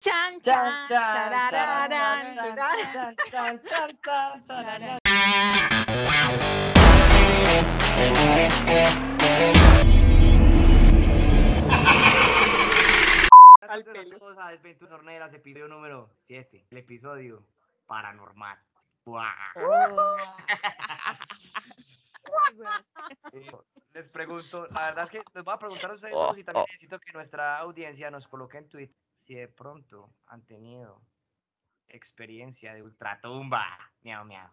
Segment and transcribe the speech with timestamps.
[0.00, 2.92] Chan, Chan, chan, chan, charararán, chan, chararán.
[2.92, 4.98] chan, chan, chan, chan, chan.
[13.68, 14.40] Al pelo.
[14.40, 17.44] a Desventuras Horneras, episodio número 7, el episodio
[17.88, 18.56] paranormal.
[19.04, 19.34] ¡Buah!
[23.94, 26.66] Les pregunto, la verdad es que les voy a preguntar a ustedes dos y también
[26.68, 28.94] necesito que nuestra audiencia nos coloque en Twitter
[29.28, 31.02] si de pronto han tenido
[31.86, 33.62] experiencia de ultratumba.
[34.02, 34.48] Miau, miau.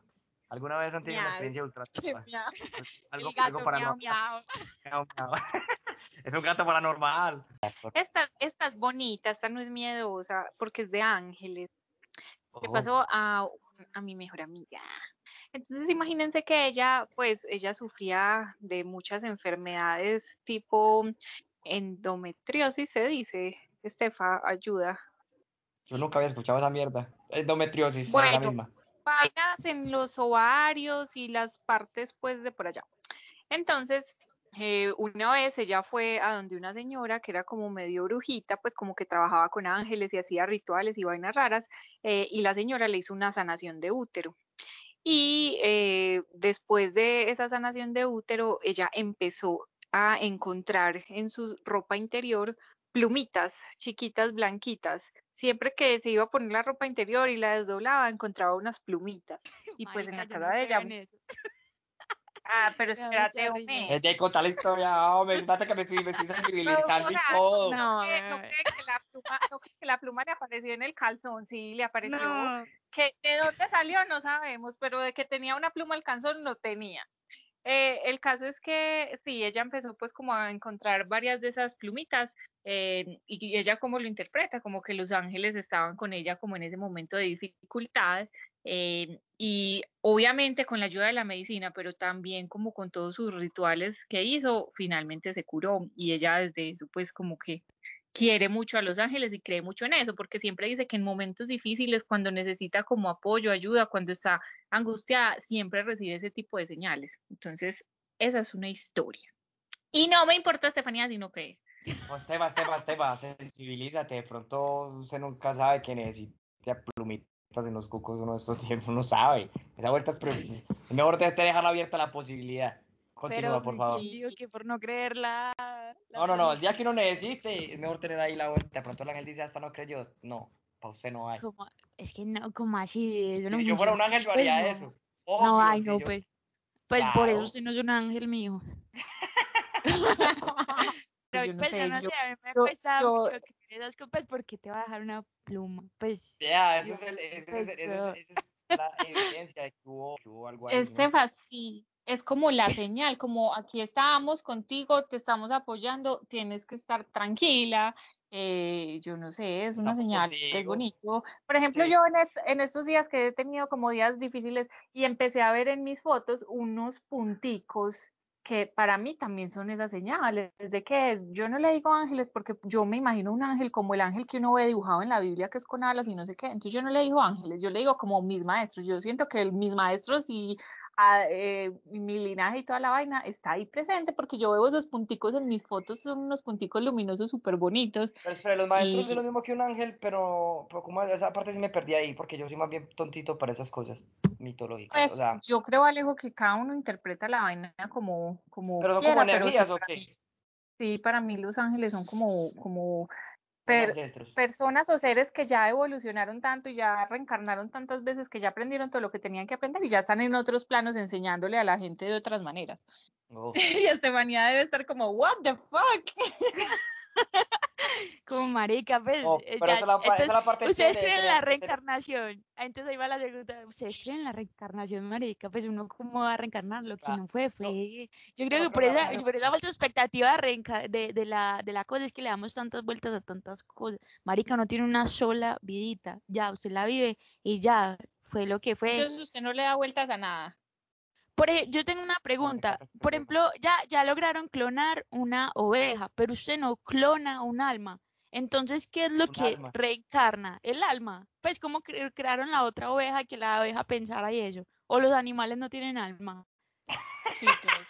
[0.50, 1.32] ¿Alguna vez han tenido Miau.
[1.32, 2.24] experiencia de ultratumba?
[2.28, 2.52] Miau.
[3.12, 3.96] Algo, El gato, algo miau, paranormal.
[3.98, 4.44] miau.
[4.84, 5.32] Miau, miau.
[6.26, 7.46] es un gato paranormal.
[7.94, 11.70] Esta, es- esta es bonita, esta no es miedosa porque es de ángeles.
[12.62, 13.48] Le Oh, pasó a,
[13.94, 14.82] a mi mejor amiga.
[15.54, 21.06] Entonces imagínense que ella, pues ella sufría de muchas enfermedades tipo
[21.66, 23.58] endometriosis, se dice.
[23.86, 25.00] Estefa, ayuda.
[25.86, 27.08] Yo nunca había escuchado esa mierda.
[27.30, 28.72] Endometriosis, es la Bueno, misma.
[29.04, 32.84] vainas en los ovarios y las partes pues de por allá.
[33.50, 34.18] Entonces,
[34.58, 38.74] eh, una vez ella fue a donde una señora que era como medio brujita, pues
[38.74, 41.70] como que trabajaba con ángeles y hacía rituales y vainas raras,
[42.02, 44.36] eh, y la señora le hizo una sanación de útero.
[45.04, 51.96] Y eh, después de esa sanación de útero, ella empezó a encontrar en su ropa
[51.98, 52.58] interior
[52.96, 55.12] plumitas chiquitas, blanquitas.
[55.30, 59.44] Siempre que se iba a poner la ropa interior y la desdoblaba, encontraba unas plumitas.
[59.78, 60.80] Y pues en la no de ella.
[60.80, 61.06] creo.
[62.46, 63.96] Ah, pero espérate, hombre.
[63.96, 65.40] Es de contar la historia, hombre.
[65.40, 67.72] Espérate que me estoy, me estoy sensibilizando y todo.
[67.72, 68.50] No, que no bebé.
[68.50, 71.76] cree que la pluma, no cree que la pluma le apareció en el calzón, sí,
[71.76, 72.18] le apareció.
[72.18, 72.64] No.
[72.92, 76.56] Que de dónde salió no sabemos, pero de que tenía una pluma el calzón lo
[76.56, 77.06] tenía.
[77.68, 81.74] Eh, el caso es que sí, ella empezó pues como a encontrar varias de esas
[81.76, 86.56] plumitas eh, y ella como lo interpreta, como que los ángeles estaban con ella como
[86.56, 88.30] en ese momento de dificultad
[88.64, 93.34] eh, y obviamente con la ayuda de la medicina, pero también como con todos sus
[93.34, 97.64] rituales que hizo, finalmente se curó y ella desde eso pues como que
[98.16, 101.04] quiere mucho a los ángeles y cree mucho en eso, porque siempre dice que en
[101.04, 104.40] momentos difíciles, cuando necesita como apoyo, ayuda, cuando está
[104.70, 107.20] angustiada, siempre recibe ese tipo de señales.
[107.30, 107.86] Entonces,
[108.18, 109.30] esa es una historia.
[109.92, 111.60] Y no me importa, Estefanía, si no cree.
[112.08, 114.16] No, Esteban, Esteban, Esteban, sensibilízate.
[114.16, 117.28] De pronto usted nunca sabe que necesita plumitas
[117.58, 118.88] en los cucos uno de estos tiempos.
[118.90, 119.50] No sabe.
[119.76, 120.50] Esa vuelta es,
[120.90, 122.80] mejor de dejar abierta la posibilidad.
[123.16, 124.00] Continúa, Pero por favor.
[124.02, 125.54] ¿quién dijo que por no creerla.
[125.58, 126.52] la No, no, no.
[126.54, 128.68] El día que uno necesite, es mejor tener ahí la vuelta.
[128.80, 130.08] De pronto el ángel dice, hasta no creyó.
[130.22, 131.40] No, para usted no hay.
[131.40, 131.66] Como-
[131.98, 134.62] Es que no, como así, eso no Si yo fuera un ángel, yo Pues haría
[134.62, 134.68] no.
[134.68, 134.94] eso.
[135.28, 136.26] No, ay, si no, yo- pues.
[136.88, 137.46] Pues por eso Claro.
[137.48, 138.62] usted no es un ángel mío.
[141.32, 143.32] Pero Yo no pues sé, yo no sé, a mí me yo- cuesta yo- mucho
[143.68, 145.84] creer esas cosas porque te va a dejar una pluma.
[145.98, 148.20] Pues Ya, esa Dios, es, el- ese es- pues, ese es- pero- esa
[148.70, 150.76] es la evidencia de que hubo, que hubo algo ahí.
[150.76, 150.82] ¿no?
[150.82, 156.76] Estefa, sí, es como la señal, como aquí estábamos contigo, te estamos apoyando, tienes que
[156.76, 157.96] estar tranquila,
[158.32, 160.66] eh, yo no sé, es una Estamos señal, es contigo.
[160.66, 161.24] bonito.
[161.48, 161.92] Por ejemplo, Sí.
[161.92, 165.52] yo en, es- en estos días que he tenido como días difíciles y empecé a
[165.52, 168.12] ver en mis fotos unos punticos
[168.44, 172.54] que para mí también son esas señales, de que yo no le digo ángeles porque
[172.64, 175.50] yo me imagino un ángel como el ángel que uno ve dibujado en la Biblia
[175.50, 177.72] que es con alas y no sé qué, entonces yo no le digo ángeles, yo
[177.72, 180.58] le digo como mis maestros, yo siento que mis maestros y
[181.30, 185.34] eh, mi linaje y toda la vaina está ahí presente porque yo veo esos punticos
[185.36, 188.14] en mis fotos, son unos punticos luminosos súper bonitos.
[188.24, 191.54] Pero espera, los maestros Y- lo mismo que un ángel, pero, pero como esa parte
[191.54, 194.06] sí me perdí ahí, porque yo soy más bien tontito para esas cosas
[194.40, 195.00] mitológicas.
[195.02, 199.00] Pues o sea, yo creo, Alejo, que cada uno interpreta la vaina como, como pero
[199.00, 200.16] quiera, como pero sí para mí-
[200.78, 203.10] sí, para mí los ángeles son como, como
[203.66, 208.50] per- personas o seres que ya evolucionaron tanto y ya reencarnaron tantas veces que ya
[208.50, 211.64] aprendieron todo lo que tenían que aprender y ya están en otros planos enseñándole a
[211.64, 212.86] la gente de otras maneras.
[213.30, 213.56] Uf.
[213.84, 216.06] Y Estefanía debe estar como, what the fuck?
[218.28, 219.24] como marica, pues.
[219.26, 221.42] Oh, eh, pero ya- esa es la, esa entonces, la parte ¿Ustedes creen en la
[221.42, 222.46] reencarnación?
[222.58, 223.66] Entonces ahí va la segunda.
[223.68, 225.50] ¿Ustedes creen en la reencarnación, marica?
[225.50, 227.70] Pues uno cómo va a reencarnar, lo que Ah, no fue, no.
[227.70, 228.10] fue.
[228.36, 231.14] Yo creo No, que por esa, reencar- por esa falta de expectativa de, reenca- de,
[231.14, 234.00] de la, de la cosa es que le damos tantas vueltas a tantas cosas.
[234.24, 236.20] Marica, no tiene una sola vidita.
[236.28, 238.96] Ya, usted la vive y ya, fue lo que fue.
[238.98, 240.58] Entonces usted no le da vueltas a nada.
[241.36, 242.78] Por ej- yo tengo una pregunta.
[242.80, 248.00] que Por ejemplo, ya, ya lograron clonar una oveja, pero usted no clona un alma.
[248.32, 249.72] Entonces, ¿qué es lo Un que alma.
[249.74, 250.60] reencarna?
[250.64, 251.28] El alma.
[251.42, 254.64] Pues, ¿cómo cre- crearon la otra oveja que la oveja pensara y eso?
[254.88, 256.46] O los animales no tienen alma.
[257.40, 257.86] Sí, claro.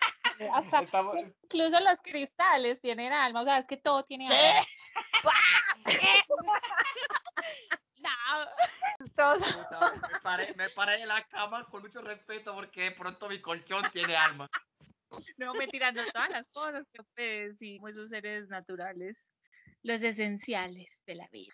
[0.53, 4.65] Hasta Estamos- incluso los cristales tienen alma, o sea, es que todo tiene alma.
[9.15, 13.41] Puta, me, paré, me paré de la cama con mucho respeto porque de pronto mi
[13.41, 14.49] colchón tiene alma.
[15.37, 19.29] No me tirando todas las cosas que pues, sí, esos seres naturales,
[19.83, 21.53] los esenciales de la vida.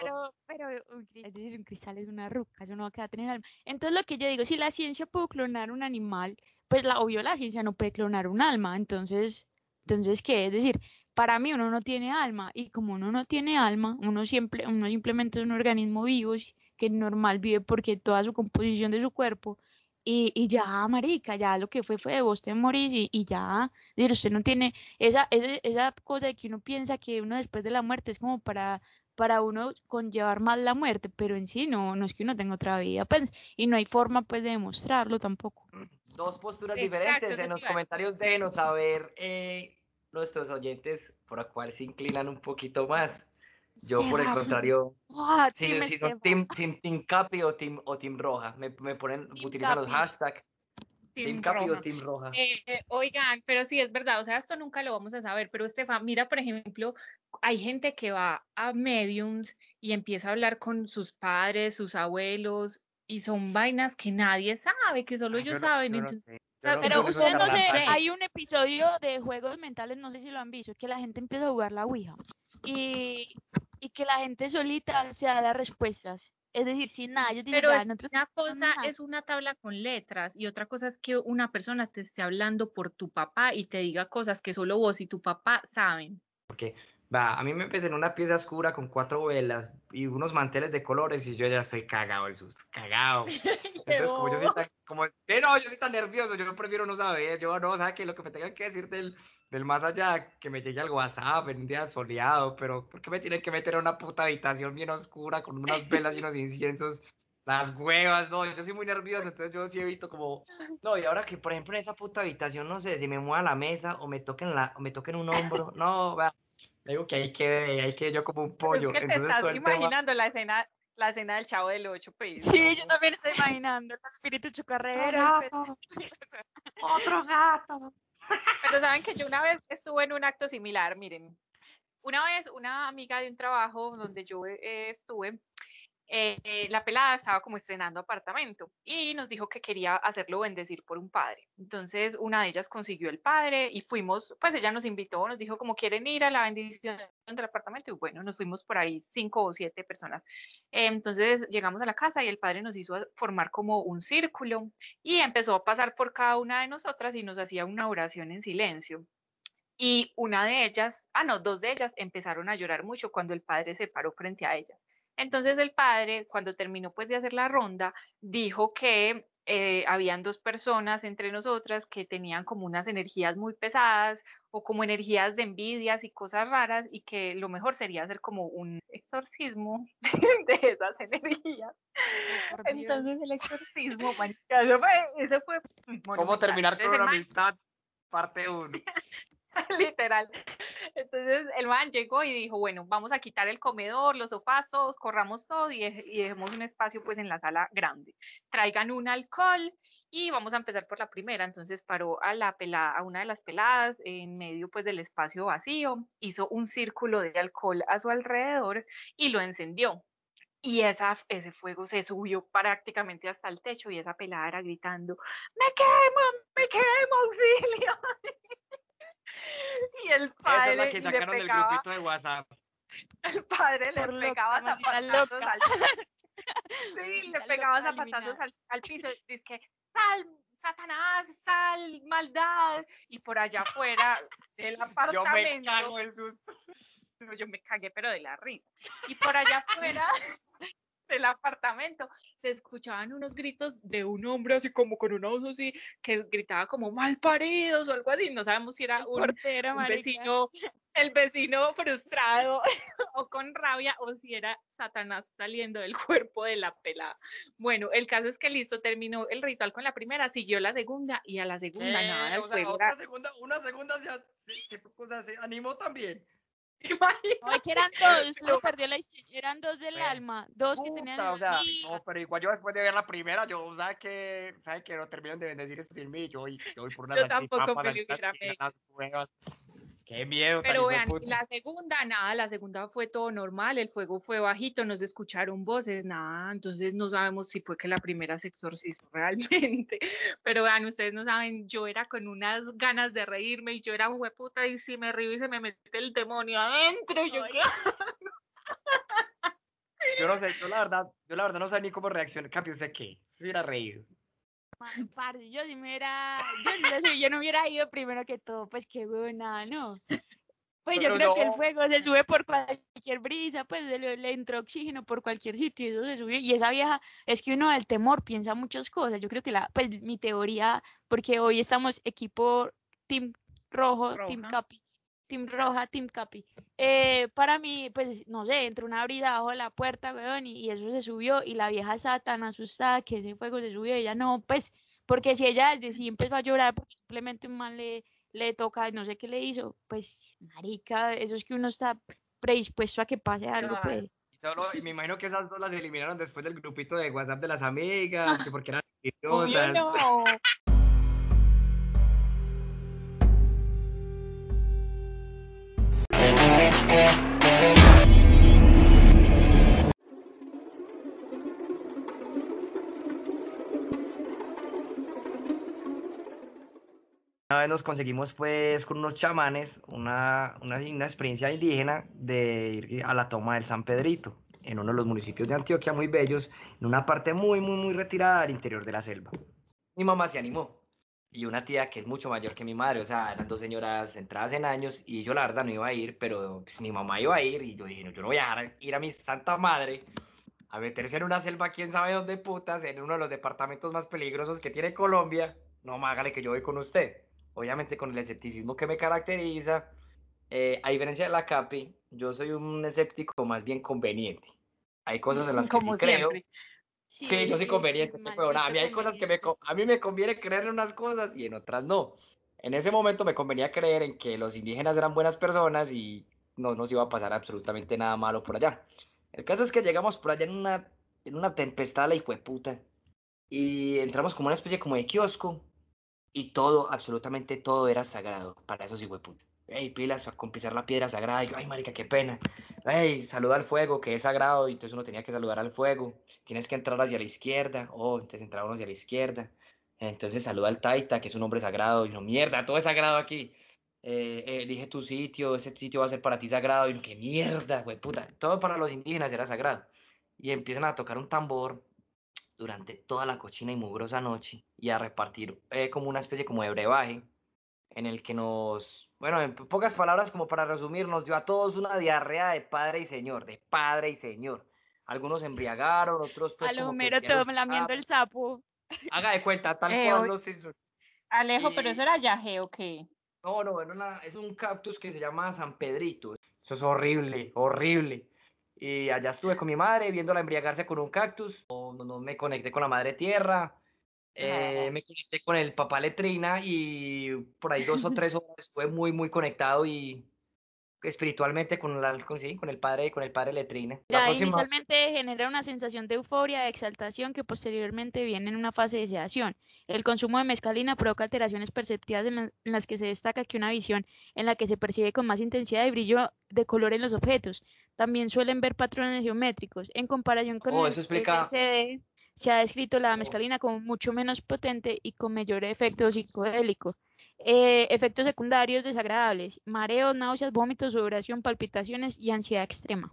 [0.00, 2.92] Pero, pero un, cri- es decir, un cristal es una ruca, eso no va a
[2.92, 3.44] quedar tener alma.
[3.64, 6.36] Entonces lo que yo digo, si la ciencia pudo clonar un animal,
[6.68, 8.76] pues la obvio la ciencia no puede clonar un alma.
[8.76, 9.46] Entonces,
[9.86, 10.46] entonces ¿qué?
[10.46, 10.76] Es decir,
[11.20, 14.86] para mí uno no tiene alma y como uno no tiene alma, uno siempre, uno
[14.88, 16.32] simplemente es un organismo vivo
[16.76, 19.58] que normal vive porque toda su composición de su cuerpo
[20.02, 23.70] y, y ya, marica, ya lo que fue fue vos te morís y, y ya,
[23.96, 27.62] decir, usted no tiene esa, ese- esa cosa de que uno piensa que uno después
[27.64, 28.80] de la muerte es como para
[29.14, 32.54] para uno conllevar más la muerte, pero en sí no, no es que uno tenga
[32.54, 35.68] otra vida, pues, y no hay forma pues de demostrarlo tampoco.
[36.16, 37.38] Dos posturas Exacto, diferentes.
[37.40, 39.79] En los comentarios déjenos saber eh,
[40.12, 43.26] nuestros oyentes por la cual se inclinan un poquito más.
[43.88, 48.18] Yo, por el contrario, Ah, si, si team, team, team Capi o Team, o team
[48.18, 50.42] Roja, me, me ponen, Team utilizan los hashtags
[51.14, 51.78] Team, Team Capi Roja.
[51.78, 52.30] o Team Roja.
[52.34, 55.50] Eh, eh, oigan, pero sí es verdad, o sea, esto nunca lo vamos a saber,
[55.50, 56.94] pero Estefan, mira, por ejemplo,
[57.42, 62.80] hay gente que va a mediums y empieza a hablar con sus padres, sus abuelos,
[63.06, 65.92] y son vainas que nadie sabe, que solo Ah, ellos yo no- saben.
[65.92, 70.18] yo no entonces, Pero ustedes no sé, hay un episodio de juegos mentales, no sé
[70.18, 72.14] si lo han visto, que la gente empieza a jugar la Ouija
[72.64, 73.34] y,
[73.80, 76.32] y que la gente solita se da las respuestas.
[76.52, 78.88] Es decir, sin nada, ellos dicen, Pero "Vea, es nosotros una cosa nada".
[78.88, 82.72] es una tabla con letras y otra cosa es que una persona te esté hablando
[82.72, 86.20] por tu papá y te diga cosas que solo vos y tu papá saben.
[87.12, 90.70] Va, a mí me empecé en una pieza oscura con cuatro velas y unos manteles
[90.70, 93.24] de colores y yo ya estoy cagado el susto, cagado.
[93.74, 96.96] Entonces, como yo soy tan, como, sí, no, yo soy tan nervioso, yo prefiero no
[96.96, 98.06] saber, yo no, ¿sabes qué?
[98.06, 99.16] Lo que me tengan que decir del,
[99.50, 103.10] del más allá, que me llegue al WhatsApp en un día soleado, pero ¿por qué
[103.10, 106.36] me tienen que meter a una puta habitación bien oscura con unas velas y unos
[106.36, 107.02] inciensos?
[107.44, 110.44] Las huevas, no, yo soy muy nervioso, entonces yo sí evito como,
[110.82, 113.42] no, y ahora que, por ejemplo, en esa puta habitación, no sé, si me mueva
[113.42, 116.32] la mesa o me toquen la, o me toquen un hombro, no, va,
[116.90, 119.28] digo que ahí quede, ahí quede yo como un Pero es pollo, que te entonces
[119.30, 122.44] estás el tema- imaginando la escena, la escena del Chavo del Ocho, pues.
[122.44, 125.40] Sí, yo también estoy imaginando el espíritu chocarrero.
[125.40, 125.76] pez-
[126.82, 127.92] otro gato.
[128.62, 131.36] Pero saben que yo una vez estuve en un acto similar, miren.
[132.02, 135.38] Una vez una amiga de un trabajo donde yo eh, estuve,
[136.12, 140.82] eh, eh, la pelada estaba como estrenando apartamento y nos dijo que quería hacerlo bendecir
[140.82, 141.48] por un padre.
[141.56, 145.56] Entonces una de ellas consiguió el padre y fuimos, pues ella nos invitó, nos dijo
[145.56, 149.44] como quieren ir a la bendición del apartamento y bueno, nos fuimos por ahí cinco
[149.44, 150.24] o siete personas.
[150.72, 154.68] Entonces llegamos a la casa y el padre nos hizo formar como un círculo
[155.04, 158.42] y empezó a pasar por cada una de nosotras y nos hacía una oración en
[158.42, 159.06] silencio.
[159.76, 163.42] Y una de ellas, ah, no, dos de ellas empezaron a llorar mucho cuando el
[163.42, 164.78] padre se paró frente a ellas.
[165.20, 170.38] Entonces el padre, cuando terminó pues de hacer la ronda, dijo que eh, habían dos
[170.38, 176.04] personas entre nosotras que tenían como unas energías muy pesadas o como energías de envidias
[176.04, 179.86] y cosas raras y que lo mejor sería hacer como un exorcismo
[180.46, 181.74] de esas energías.
[182.54, 182.60] Dios.
[182.64, 185.60] Entonces el exorcismo, marica, eso fue, eso fue
[186.16, 187.54] ¿Cómo terminar con una amistad?
[188.08, 188.70] Parte 1.
[189.78, 190.30] literal.
[190.94, 194.96] Entonces el man llegó y dijo, bueno, vamos a quitar el comedor, los sofás, todos,
[194.96, 198.14] corramos todo y, dej- y dejemos un espacio pues en la sala grande.
[198.50, 199.72] Traigan un alcohol
[200.10, 201.44] y vamos a empezar por la primera.
[201.44, 205.46] Entonces paró a la pelada, a una de las peladas en medio pues del espacio
[205.46, 210.04] vacío, hizo un círculo de alcohol a su alrededor y lo encendió.
[210.62, 215.16] Y esa, ese fuego se subió prácticamente hasta el techo y esa pelada era gritando,
[215.58, 217.92] me quemo, me quemo, auxilio.
[220.04, 222.52] y el Esa padre es la que le sacaron del pegaba, grupito de WhatsApp.
[223.22, 225.60] el padre le pegaba zapatazos al
[227.04, 229.60] sí, le pegaba zapatazos al, al piso, dice que
[229.92, 234.20] sal, Satanás, sal, maldad, y por allá afuera
[234.56, 236.52] del Yo me apartamento, cago el susto.
[237.20, 238.66] no, yo me cagué, pero de la risa.
[239.08, 240.06] Y por allá afuera
[241.14, 242.08] del apartamento
[242.40, 246.66] se escuchaban unos gritos de un hombre así como con una voz así que gritaba
[246.66, 248.30] como mal paridos o algo así.
[248.30, 249.94] No sabemos si era un, un marica.
[249.96, 250.50] vecino,
[250.94, 252.62] el vecino frustrado
[253.14, 257.18] o con rabia o si era Satanás saliendo del cuerpo de la pelada.
[257.58, 261.20] Bueno, el caso es que listo, terminó el ritual con la primera, siguió la segunda
[261.24, 264.08] y a la segunda nada, el O sea, otra segunda, una segunda se,
[264.54, 266.24] se, se- o sea, se animó también.
[267.42, 268.96] No, es que eran dos, Pero- perdió la
[269.32, 272.74] eran dos del Bueno, alma, dos que tenían o sea, no, pero igual yo después
[272.74, 276.20] de ver la primera, yo, ¿sabe que ¿Sabe que no terminan de bendecir este filme?
[276.20, 278.06] y Yo yo voy por una Yo tampoco me
[278.58, 279.28] las huevas.
[280.10, 280.60] Qué miedo.
[280.62, 284.96] Pero vean, la segunda, nada, la segunda fue todo normal, el fuego fue bajito, no
[284.96, 290.00] se escucharon voces, nada, entonces no sabemos si fue que la primera se exorcizó realmente.
[290.42, 294.08] Pero vean, ustedes no saben, yo era con unas ganas de reírme y yo era
[294.08, 297.44] hueputa y si me río y se me mete el demonio adentro, yo
[300.18, 302.76] Yo no sé, yo la verdad, yo la verdad no sé ni cómo reaccionar, Capi,
[302.76, 304.02] sé qué, se hubiera reído.
[305.50, 308.86] Yo si me hubiera, yo no, sé, yo no hubiera ido primero que todo, pues
[308.86, 309.96] qué buena, ¿no?
[310.82, 314.58] Pues yo creo que el fuego se sube por cualquier brisa, pues le, le, entró
[314.58, 316.38] oxígeno por cualquier sitio, eso se subió.
[316.38, 319.20] Y esa vieja, es que uno del temor piensa muchas cosas.
[319.20, 322.70] Yo creo que la, pues mi teoría, porque hoy estamos equipo
[323.06, 323.34] Team
[323.70, 324.82] Rojo, Team Capi,
[325.30, 326.44] Team Roja, Team Capi.
[326.76, 330.90] Eh, para mí, pues, no sé, entró una brisa bajo la puerta, weón, y, eso
[330.90, 334.16] se subió, y la vieja estaba tan asustada que ese fuego se subió, y ella
[334.16, 334.74] no, pues,
[335.06, 338.90] porque si ella desde sí empezó a llorar porque simplemente un mal le, le toca,
[338.90, 341.96] no sé qué le hizo, pues, marica, eso es que uno está
[342.40, 344.18] predispuesto a que pase algo, pues.
[344.36, 347.48] Solo, y me imagino que esas dos las eliminaron después del grupito de WhatsApp de
[347.48, 348.82] las amigas, que porque eran
[349.22, 350.24] no.
[356.90, 356.98] Una
[367.60, 373.14] vez nos conseguimos pues con unos chamanes una, una, una, experiencia indígena de ir a
[373.14, 376.88] la toma del San Pedrito, en uno de los municipios de Antioquia muy bellos, en
[376.88, 379.30] una parte muy, muy, muy retirada al interior de la selva.
[379.94, 380.79] Mi mamá se animó
[381.32, 384.16] y una tía que es mucho mayor que mi madre, o sea, eran dos señoras
[384.16, 387.20] entradas en años y yo la verdad no iba a ir, pero pues, mi mamá
[387.20, 389.12] iba a ir y yo dije, no, yo no voy a dejar ir a mi
[389.12, 390.02] santa madre
[390.70, 394.06] a meterse en una selva, quién sabe dónde putas, en uno de los departamentos más
[394.06, 397.16] peligrosos que tiene Colombia, no, hágale que yo voy con usted
[397.54, 399.90] obviamente con el escepticismo que me caracteriza,
[400.50, 404.48] eh, a diferencia de la CAPI, yo soy un escéptico más bien conveniente.
[405.04, 406.30] Hay cosas en las que sí creo.
[407.10, 410.38] Sí, yo soy conveniente, pero a mí hay cosas que me, a mí me conviene
[410.38, 412.14] creer en unas cosas y en otras no.
[412.58, 416.24] En ese momento me convenía creer en que los indígenas eran buenas personas y
[416.54, 418.86] no nos iba a pasar absolutamente nada malo por allá.
[419.32, 420.88] El caso es que llegamos por allá en una,
[421.24, 422.80] en una tempestad, la hijo de puta,
[423.48, 425.60] y entramos como una especie como de kiosco,
[426.32, 429.49] y todo, absolutamente todo era sagrado para esos hijueputas.
[429.70, 431.44] Ey, pilas con pisar la piedra sagrada.
[431.44, 432.38] Y yo, ay, marica, qué pena.
[432.84, 434.68] Ey, saluda al fuego, que es sagrado.
[434.68, 436.14] Y entonces uno tenía que saludar al fuego.
[436.44, 437.88] Tienes que entrar hacia la izquierda.
[437.92, 439.50] Oh, entonces entraba hacia la izquierda.
[439.98, 442.04] Entonces saluda al Taita, que es un hombre sagrado.
[442.04, 443.54] Y no, mierda, todo es sagrado aquí.
[444.02, 446.88] Eh, elige tu sitio, ese sitio va a ser para ti sagrado.
[446.90, 448.26] Y no, qué mierda, güey, puta.
[448.38, 449.84] Todo para los indígenas era sagrado.
[450.36, 451.84] Y empiezan a tocar un tambor
[452.58, 456.62] durante toda la cochina y mugrosa noche y a repartir eh, como una especie como
[456.62, 457.22] de brebaje
[457.90, 461.76] en el que nos, bueno, en pocas palabras como para resumir, nos dio a todos
[461.76, 464.66] una diarrea de padre y señor, de padre y señor.
[465.04, 466.70] Algunos embriagaron, otros pues...
[466.70, 468.62] A lo mero todo lamiendo el sapo.
[469.10, 470.42] Haga de cuenta, tal eh, cual los
[471.28, 473.06] Alejo, pero eso era yaje o qué?
[473.44, 473.80] No, no,
[474.22, 476.34] es un cactus que se llama San Pedrito.
[476.62, 478.26] Eso es horrible, horrible.
[478.74, 481.64] Y allá estuve con mi madre viéndola embriagarse con un cactus.
[481.68, 483.74] No, no, me conecté con la madre tierra.
[484.34, 488.86] Eh, me conecté con el papá letrina y por ahí dos o tres horas estuve
[488.86, 490.24] muy, muy conectado y
[491.02, 493.98] espiritualmente con, la, con, sí, con el padre con el padre letrina.
[494.08, 498.98] Ya, Inicialmente genera una sensación de euforia, de exaltación que posteriormente viene en una fase
[498.98, 499.56] de sedación.
[499.86, 504.06] El consumo de mescalina provoca alteraciones perceptivas en, las que se destaca que una visión
[504.34, 507.62] en la que se percibe con más intensidad y brillo de color en los objetos.
[507.96, 509.90] También suelen ver patrones geométricos.
[509.94, 512.02] En comparación con oh, el LCD,
[512.34, 513.16] se ha descrito la oh.
[513.16, 516.96] mescalina como mucho menos potente y con mayor efecto psicodélico.
[517.38, 523.10] Eh, efectos secundarios desagradables, mareos, náuseas, vómitos, sudoración, palpitaciones y ansiedad extrema.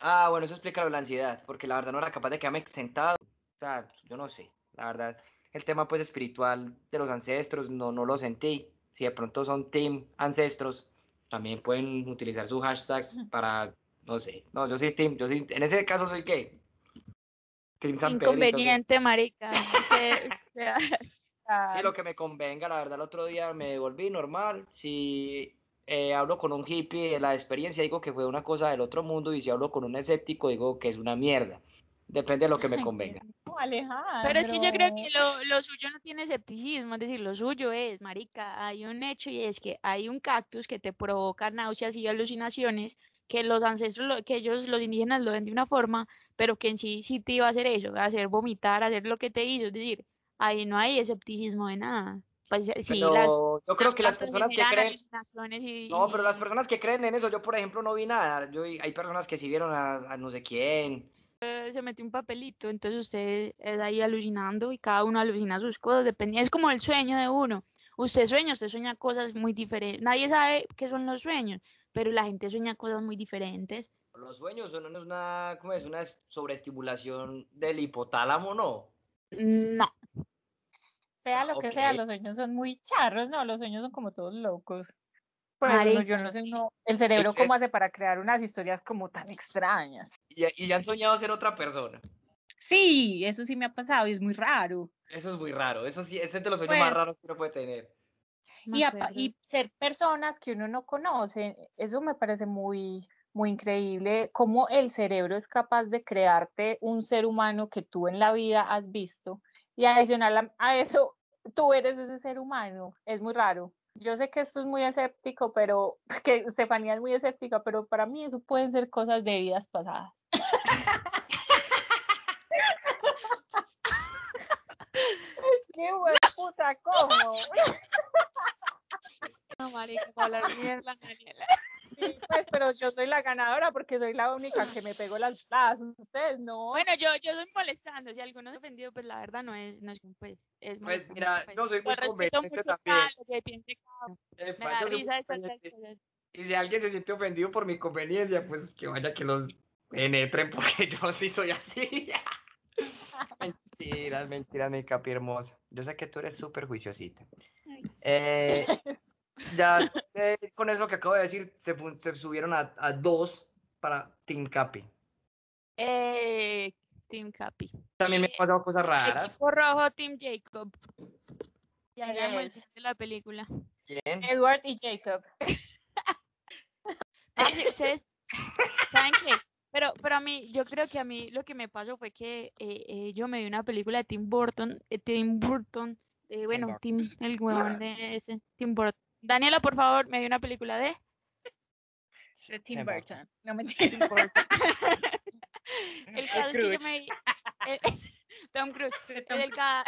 [0.00, 3.16] Ah, bueno, eso explica la ansiedad, porque la verdad no era capaz de quedarme sentado.
[3.20, 5.16] O sea, yo no sé, la verdad.
[5.52, 8.68] El tema pues espiritual de los ancestros no, no lo sentí.
[8.92, 10.86] Si de pronto son team ancestros,
[11.30, 13.74] también pueden utilizar su hashtag para,
[14.04, 16.58] no sé, no, yo soy team, yo soy, en ese caso soy qué?
[17.86, 19.52] Team San Inconveniente, marica.
[21.48, 24.66] Sí, lo que me convenga, la verdad, el otro día me devolví normal.
[24.72, 28.80] Si eh, hablo con un hippie de la experiencia, digo que fue una cosa del
[28.80, 31.60] otro mundo, y si hablo con un escéptico, digo que es una mierda.
[32.08, 33.20] Depende de lo que me convenga.
[34.22, 37.34] Pero es que yo creo que lo, lo, suyo no tiene escepticismo, es decir, lo
[37.34, 41.50] suyo es, marica, hay un hecho y es que hay un cactus que te provoca
[41.50, 46.06] náuseas y alucinaciones, que los ancestros, que ellos, los indígenas lo ven de una forma,
[46.36, 49.06] pero que en sí sí te iba a hacer eso, a hacer vomitar, a hacer
[49.06, 50.04] lo que te hizo, es decir,
[50.38, 52.20] ahí no hay escepticismo de nada.
[52.48, 54.94] Pues sí, Pero las, yo creo las que las personas que creen,
[55.62, 58.50] y, no, pero las personas que creen en eso, yo por ejemplo no vi nada.
[58.50, 61.10] Yo hay personas que sí vieron a, a no sé quién.
[61.40, 65.78] eh, se metió un papelito, entonces usted es ahí alucinando y cada uno alucina sus
[65.78, 67.64] cosas, depende, es como el sueño de uno.
[67.96, 70.02] Usted sueña, usted sueña cosas muy diferentes.
[70.02, 71.60] Nadie sabe qué son los sueños,
[71.96, 73.90] pero la gente sueña cosas muy diferentes.
[74.14, 75.82] Los sueños son una, ¿cómo es?
[75.86, 78.90] Una es- sobreestimulación del hipotálamo, ¿no?
[79.30, 79.86] No,
[81.16, 83.44] Sea lo que sea, los sueños son muy charros, ¿no?
[83.46, 84.92] Los sueños son como todos locos.
[85.58, 86.02] No, Marica.
[86.02, 90.10] yo no sé uno, el cerebro cómo hace para crear unas historias como tan extrañas.
[90.28, 91.98] Y, y han soñado ser otra persona.
[92.58, 94.90] Sí, eso sí me ha pasado y es muy raro.
[95.08, 95.86] Eso es muy raro.
[95.86, 97.95] Eso sí, ese es de los sueños más Pues- raros que uno puede tener.
[98.66, 104.90] Y, ser personas que uno no conoce, eso me parece muy, muy increíble, cómo el
[104.90, 109.40] cerebro es capaz de crearte un ser humano que tú en la vida has visto
[109.76, 111.16] y adicional a, a eso,
[111.54, 112.94] tú eres ese ser humano.
[113.04, 113.72] Es muy raro.
[113.94, 118.06] Yo sé que esto es muy escéptico, pero que Estefanía es muy escéptica, pero para
[118.06, 120.26] mí eso pueden ser cosas de vidas pasadas.
[125.72, 127.32] ¡Qué buen puta como!
[129.66, 131.46] No, marica, hablar mierda, Daniela.
[131.88, 135.42] Sí, pues, pero yo soy la ganadora porque soy la única que me pegó las
[135.44, 135.82] pladas.
[135.96, 136.68] Ustedes no.
[136.68, 139.92] Bueno, yo, yo estoy molestando, si alguno se ofendido, pues la verdad no es, no
[139.92, 141.56] es, pues, es Pues mira, pues.
[141.56, 142.96] yo soy muy Yo respeto conveniente mucho también.
[142.96, 144.16] cada lo que piense cada.
[144.36, 145.98] Epa, Me da soy risa esas cosas.
[146.32, 149.50] Y si alguien se siente ofendido por mi conveniencia, pues que vaya que los
[149.88, 152.12] penetren porque yo sí soy así.
[153.78, 155.58] mentiras, mentiras, mi capi hermosa.
[155.70, 157.26] Yo sé que tú eres súper juiciosita.
[158.04, 158.66] Eh,
[159.56, 163.46] ya eh, con eso que acabo de decir, se, se subieron a, a dos
[163.80, 164.84] para Team Capi.
[165.76, 166.72] Eh,
[167.08, 167.70] Team Capi.
[167.96, 169.24] También me han pasado cosas raras.
[169.26, 170.70] Equipo rojo, Team Jacob.
[171.94, 172.54] Ya Yes.
[172.74, 173.46] de la película.
[173.86, 174.22] ¿Quién?
[174.24, 175.22] Edward y Jacob.
[177.34, 178.10] Parce, ustedes,
[178.88, 179.32] ¿saben qué?
[179.70, 182.52] Pero, pero a mí, yo creo que a mí lo que me pasó fue que
[182.58, 186.78] eh, eh, yo me vi una película de Tim Burton, eh, Tim Burton, eh, bueno.
[186.80, 189.05] Tim, el huevón de ese, Tim Burton.
[189.20, 190.96] Daniela, por favor, me vi una película de
[192.48, 193.18] De Tim Tim Burton.
[193.18, 193.28] Burton.
[193.44, 194.08] No mentira.
[196.14, 197.08] El caso es que yo me vi
[197.66, 197.80] el-
[198.52, 198.94] Tom Cruise,
[199.56, 199.84] ca-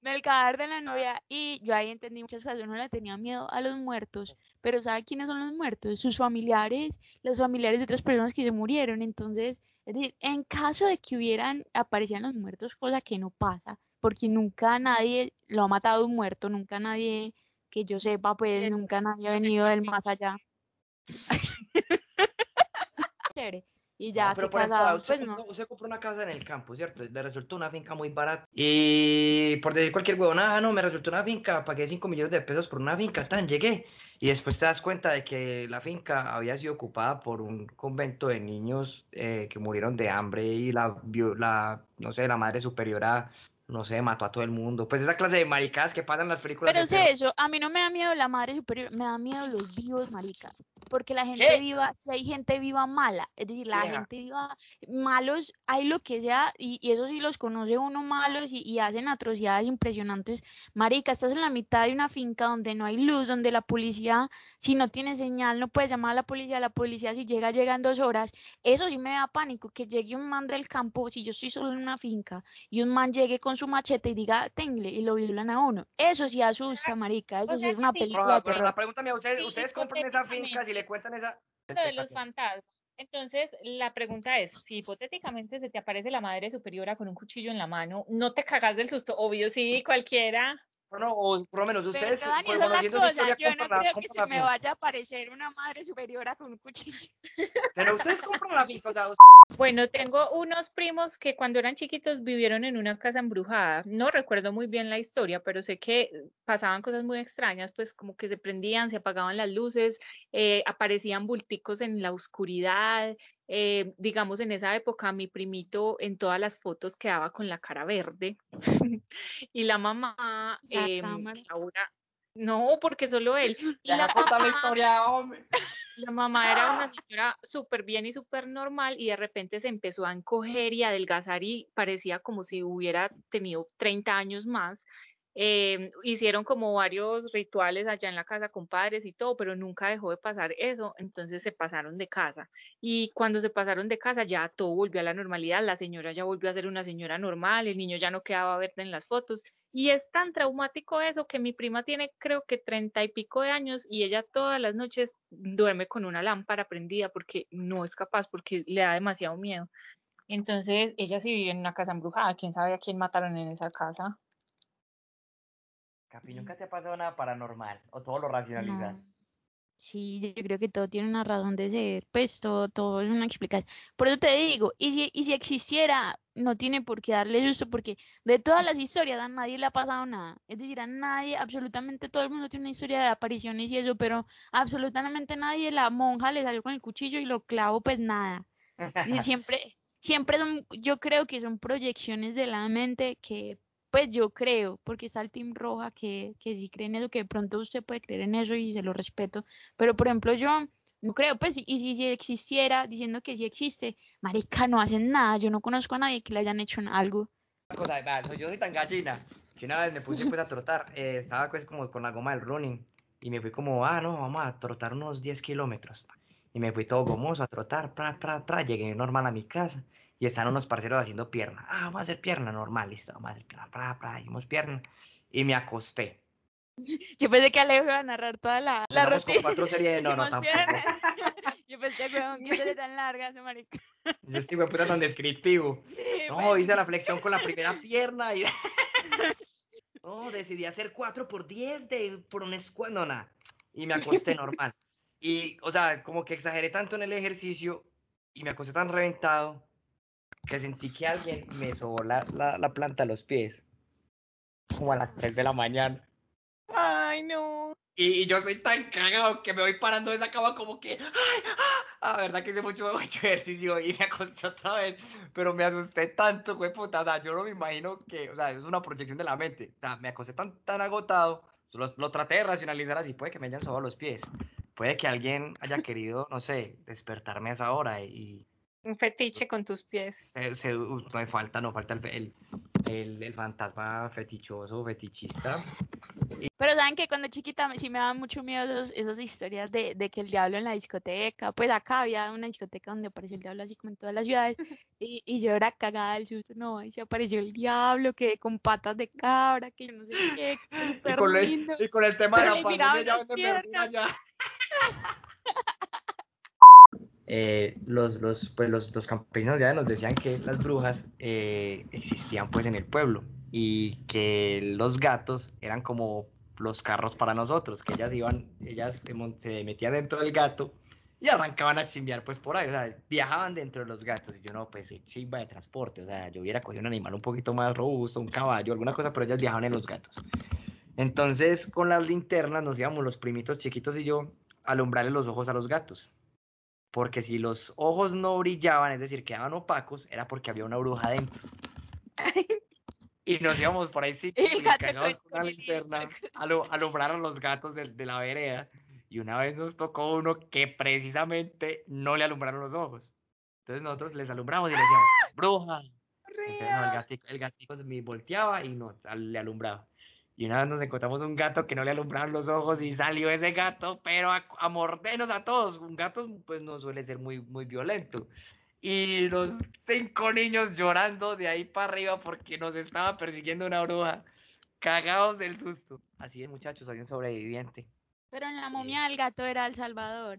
[0.00, 2.60] del cadáver de la novia y yo ahí entendí muchas cosas.
[2.60, 6.00] Uno le tenía miedo a los muertos, pero ¿sabe quiénes son los muertos?
[6.00, 9.02] Sus familiares, los familiares de otras personas que se murieron.
[9.02, 13.78] Entonces, es decir, en caso de que hubieran, aparecían los muertos, cosa que no pasa,
[14.00, 17.34] porque nunca nadie lo ha matado un muerto, nunca nadie
[17.70, 19.88] que yo sepa, pues nunca nadie ha venido del sí.
[19.88, 20.36] más allá.
[23.98, 25.36] Y No, ya, pero que por ejemplo, cagado, usted, pues no.
[25.36, 27.04] compró, usted compró una casa en el campo, ¿cierto?
[27.04, 28.46] Le resultó una finca muy barata.
[28.52, 32.66] Y por decir cualquier huevonada, no, me resultó una finca, pagué 5 millones de pesos
[32.66, 33.84] por una finca, tan, llegué.
[34.18, 38.28] Y después te das cuenta de que la finca había sido ocupada por un convento
[38.28, 42.60] de niños eh, que murieron de hambre y la, vio- la, no sé, la madre
[42.62, 43.30] superiora,
[43.70, 44.88] no sé, mató a todo el mundo.
[44.88, 47.58] Pues esa clase de maricadas que pasan en las películas Pero sé eso, a mí
[47.58, 50.52] no me da miedo la madre superior, me da miedo los vivos, marica.
[50.88, 51.60] Porque la gente ¿Qué?
[51.60, 54.56] viva, si hay gente viva mala, es decir, la gente viva
[54.88, 58.80] malos, hay lo que sea, y, y eso sí los conoce uno malos y, y
[58.80, 60.42] hacen atrocidades impresionantes.
[60.74, 64.28] Marica, estás en la mitad de una finca donde no hay luz, donde la policía,
[64.58, 67.76] si no tiene señal, no puedes llamar a la policía, la policía si llega, llega
[67.76, 68.32] en dos horas.
[68.64, 71.72] Eso sí me da pánico, que llegue un man del campo, si yo estoy solo
[71.72, 75.14] en una finca, y un man llegue con su machete y diga, tengle, y lo
[75.14, 75.86] violan a uno.
[75.96, 78.00] Eso sí asusta, marica, eso O sí es una sí.
[78.00, 78.64] película de pero terror.
[78.64, 81.38] la pregunta mía, ¿ustedes, Sí, ustedes compran esa finca si le cuentan esa...
[81.68, 82.64] Lo de los fantasmas.
[82.96, 87.50] Entonces, la pregunta es, si hipotéticamente se te aparece la madre superiora con un cuchillo
[87.50, 89.14] en la mano, ¿no te cagas del susto?
[89.16, 90.56] Obvio, sí, cualquiera.
[90.90, 93.68] Bueno, o por lo menos Pero ustedes, Dani, pues, es la cosa, historia, yo no
[93.68, 97.12] creo que se me vaya a aparecer una madre superiora con un cuchillo.
[97.76, 99.08] Pero ustedes compran la finca, o sea,
[99.56, 103.82] Bueno, tengo unos primos que cuando eran chiquitos vivieron en una casa embrujada.
[103.84, 106.10] No recuerdo muy bien la historia, pero sé que
[106.44, 110.00] pasaban cosas muy extrañas, pues como que se prendían, se apagaban las luces,
[110.32, 113.16] eh, aparecían bulticos en la oscuridad.
[113.52, 117.84] Eh, digamos, en esa época mi primito en todas las fotos quedaba con la cara
[117.84, 118.38] verde
[119.52, 121.02] y la mamá, La que
[121.48, 121.92] ahora,
[122.34, 123.56] no, porque solo él.
[123.82, 125.44] Y la deja contar la mamá- historia, hombre.
[125.96, 130.06] la mamá era una señora súper bien y súper normal y de repente se empezó
[130.06, 134.86] a encoger y a adelgazar y parecía como si hubiera tenido 30 años más.
[135.34, 139.88] Em, hicieron como varios rituales allá en la casa con padres y todo, pero nunca
[139.88, 142.50] dejó de pasar eso, entonces se pasaron de casa.
[142.80, 146.24] Y cuando se pasaron de casa ya todo volvió a la normalidad, la señora ya
[146.24, 149.42] volvió a ser una señora normal, el niño ya no quedaba verde en las fotos.
[149.72, 153.50] Y es tan traumático eso que mi prima tiene creo que treinta y pico de
[153.50, 158.26] años y ella todas las noches duerme con una lámpara prendida porque no es capaz,
[158.28, 159.68] porque le da demasiado miedo.
[160.28, 163.70] Entonces, ella sí vive en una casa embrujada, quién sabe a quién mataron en esa
[163.70, 164.18] casa.
[166.10, 167.80] Capi, ¿nunca te ha pasado nada paranormal?
[167.90, 168.96] ¿O todo lo racionalizas?
[169.76, 173.24] Sí, yo creo que todo tiene una razón de ser, pues todo, todo es una
[173.24, 173.66] explicación.
[173.96, 177.70] Por eso te digo, y si, y si existiera, no tiene por qué darle susto,
[177.70, 180.36] porque de todas las historias a nadie le ha pasado nada.
[180.48, 183.96] Es decir, a nadie, absolutamente todo el mundo tiene una historia de apariciones y eso,
[183.96, 188.46] pero absolutamente nadie, la monja le salió con el cuchillo y lo clavó, pues nada.
[189.02, 189.58] Y siempre,
[190.00, 193.58] siempre son, yo creo que son proyecciones de la mente que
[193.90, 197.20] pues yo creo, porque está el Team Roja que, que sí cree en eso, que
[197.20, 199.44] de pronto usted puede creer en eso y se lo respeto,
[199.76, 200.66] pero por ejemplo yo
[201.02, 205.38] no creo, pues, y si, si existiera diciendo que sí existe, marica, no hacen nada,
[205.38, 207.30] yo no conozco a nadie que le hayan hecho algo.
[207.74, 208.00] Cosa,
[208.36, 209.18] yo soy tan gallina
[209.58, 212.32] que una vez me puse pues, a trotar, eh, estaba pues como con la goma
[212.32, 212.84] del running
[213.20, 216.04] y me fui como, ah, no, vamos a trotar unos 10 kilómetros.
[216.52, 219.82] Y me fui todo gomoso a trotar, pra, pra, pra, llegué normal a mi casa
[220.20, 221.66] y están unos parceros haciendo pierna.
[221.68, 224.82] Ah, vamos a hacer pierna normal, listo, vamos a hacer pierna, pra, pra, hicimos pierna.
[225.30, 226.20] Y me acosté.
[227.18, 229.40] Yo pensé que Alejo iba a narrar toda la, la rutina.
[229.40, 230.54] cuatro series de no, no, tampoco.
[231.68, 233.78] Yo pensé, weón, que serie tan larga ese marica.
[234.22, 235.80] Yo estoy puta tan descriptivo.
[236.28, 238.44] no, hice la flexión con la primera pierna y...
[240.02, 242.54] no, decidí hacer 4 por 10 de, por un
[242.90, 243.32] no, nada.
[243.72, 244.74] Y me acosté normal.
[245.18, 247.84] Y, o sea, como que exageré tanto en el ejercicio
[248.34, 249.69] y me acosté tan reventado
[250.50, 253.62] que sentí que alguien me sobó la, la, planta a los pies.
[254.76, 256.04] Como a las 3 de la mañana.
[256.68, 257.72] Ay, no.
[257.94, 261.42] Y, yo soy tan cagado que me voy parando de esa cama como que, ay,
[262.00, 264.96] ah, la verdad que hice mucho, mucho ejercicio y me acosté otra vez,
[265.32, 268.50] pero me asusté tanto, güey, puta, o sea, yo no me imagino que, o sea,
[268.50, 272.10] es una proyección de la mente, o sea, me acosté tan, tan agotado, lo, lo
[272.10, 274.22] traté de racionalizar así, puede que me hayan sobado los pies,
[274.74, 278.46] puede que alguien haya querido, no sé, despertarme a esa hora y,
[278.82, 280.34] un fetiche con tus pies.
[280.34, 282.32] no hay falta, no falta el,
[282.88, 285.62] el, el, fantasma fetichoso, fetichista.
[286.56, 290.20] Pero saben que cuando chiquita sí me daban mucho miedo esas historias de, de, que
[290.22, 293.76] el diablo en la discoteca, pues acá había una discoteca donde apareció el diablo así
[293.76, 294.56] como en todas las ciudades
[294.98, 298.58] y, y yo era cagada del susto, no, ahí se apareció el diablo que con
[298.58, 301.74] patas de cabra, que yo no sé qué, y, con lindo.
[301.78, 304.18] El, y con el tema de la pandemia ya
[307.32, 312.50] eh, los, los, pues los, los, campesinos ya nos decían que las brujas eh, existían
[312.50, 316.26] pues en el pueblo y que los gatos eran como
[316.58, 319.04] los carros para nosotros, que ellas iban, ellas
[319.36, 320.74] se, metían dentro del gato
[321.20, 324.48] y arrancaban a chimbear pues por ahí, o sea, viajaban dentro de los gatos y
[324.48, 327.54] yo no, pues chimba de transporte, o sea, yo hubiera cogido un animal un poquito
[327.54, 330.16] más robusto, un caballo, alguna cosa, pero ellas viajaban en los gatos.
[330.96, 334.32] Entonces, con las linternas nos íbamos los primitos chiquitos y yo
[334.64, 336.10] a alumbrarle los ojos a los gatos
[336.90, 341.10] porque si los ojos no brillaban, es decir, quedaban opacos, era porque había una bruja
[341.10, 341.40] dentro.
[343.24, 344.32] y nos íbamos por ahí sí,
[344.80, 348.68] con una linterna a alumbrar a los gatos de, la vereda.
[349.08, 353.02] Y una vez nos tocó uno que precisamente no le alumbraron los ojos.
[353.60, 355.80] Entonces nosotros les alumbramos y le decíamos, bruja.
[355.80, 359.89] el gatito, el gatito se volteaba y no, le alumbraba.
[360.40, 363.28] Y una vez nos encontramos un gato que no le alumbraron los ojos y salió
[363.28, 365.76] ese gato, pero a, a mordernos a todos.
[365.76, 368.26] Un gato pues no suele ser muy, muy violento.
[368.80, 369.50] Y los
[369.82, 374.24] cinco niños llorando de ahí para arriba porque nos estaba persiguiendo una bruja,
[374.78, 376.00] cagados del susto.
[376.16, 377.86] Así es, muchachos, soy un sobreviviente.
[378.30, 380.38] Pero en la momia el gato era El Salvador.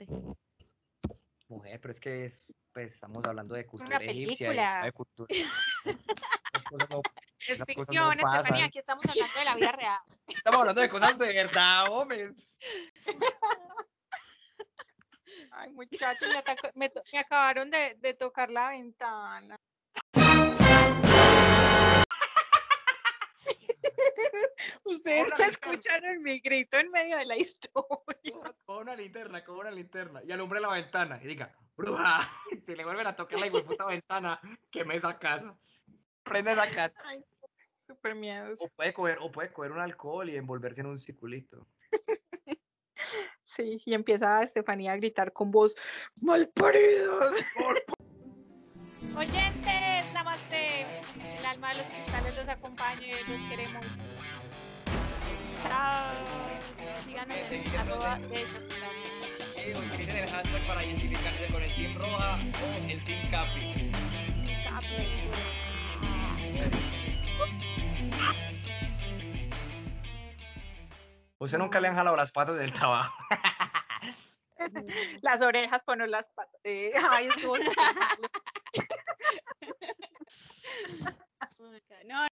[1.48, 2.34] Mujer, pero es que
[2.74, 4.82] pues estamos hablando de cultura egipcia.
[4.84, 5.28] De cultura.
[7.48, 10.00] Es ficción, Estefanía, aquí estamos hablando de la vida real.
[10.28, 12.34] Estamos hablando de cosas de verdad, hombre.
[15.52, 16.30] Ay, muchachos,
[16.76, 19.56] me, acabaron de, de tocar la ventana.
[24.84, 28.54] Ustedes no escucharon mi grito en medio de la historia.
[28.66, 30.22] Con una linterna, con una linterna.
[30.24, 32.30] Y alumbre la ventana y diga, bruja,
[32.66, 35.58] si le vuelven a tocar la puta ventana, queme esa casa.
[36.32, 36.96] Prende esa casa.
[37.04, 37.26] Ay,
[37.76, 38.62] súper miedos.
[38.62, 41.68] O puede, coger, o puede coger un alcohol y envolverse en un circulito.
[43.44, 45.76] sí, y empieza Estefanía a gritar con voz,
[46.22, 47.44] ¡malparidos!
[49.18, 50.86] Oyentes, namaste.
[51.38, 53.86] El alma de los cristales los acompañe, los queremos.
[55.64, 56.14] Chao.
[57.04, 58.56] Síganos en arroba de eso.
[59.78, 63.92] Utilicen el hashtag para identificarse con el Team Roja o el Team Capi.
[71.40, 73.14] Usted nunca le han jalado las patas del trabajo.
[75.22, 76.60] Las orejas, poner las patas.
[76.64, 77.56] Eh, ay, estuvo
[82.06, 82.28] No.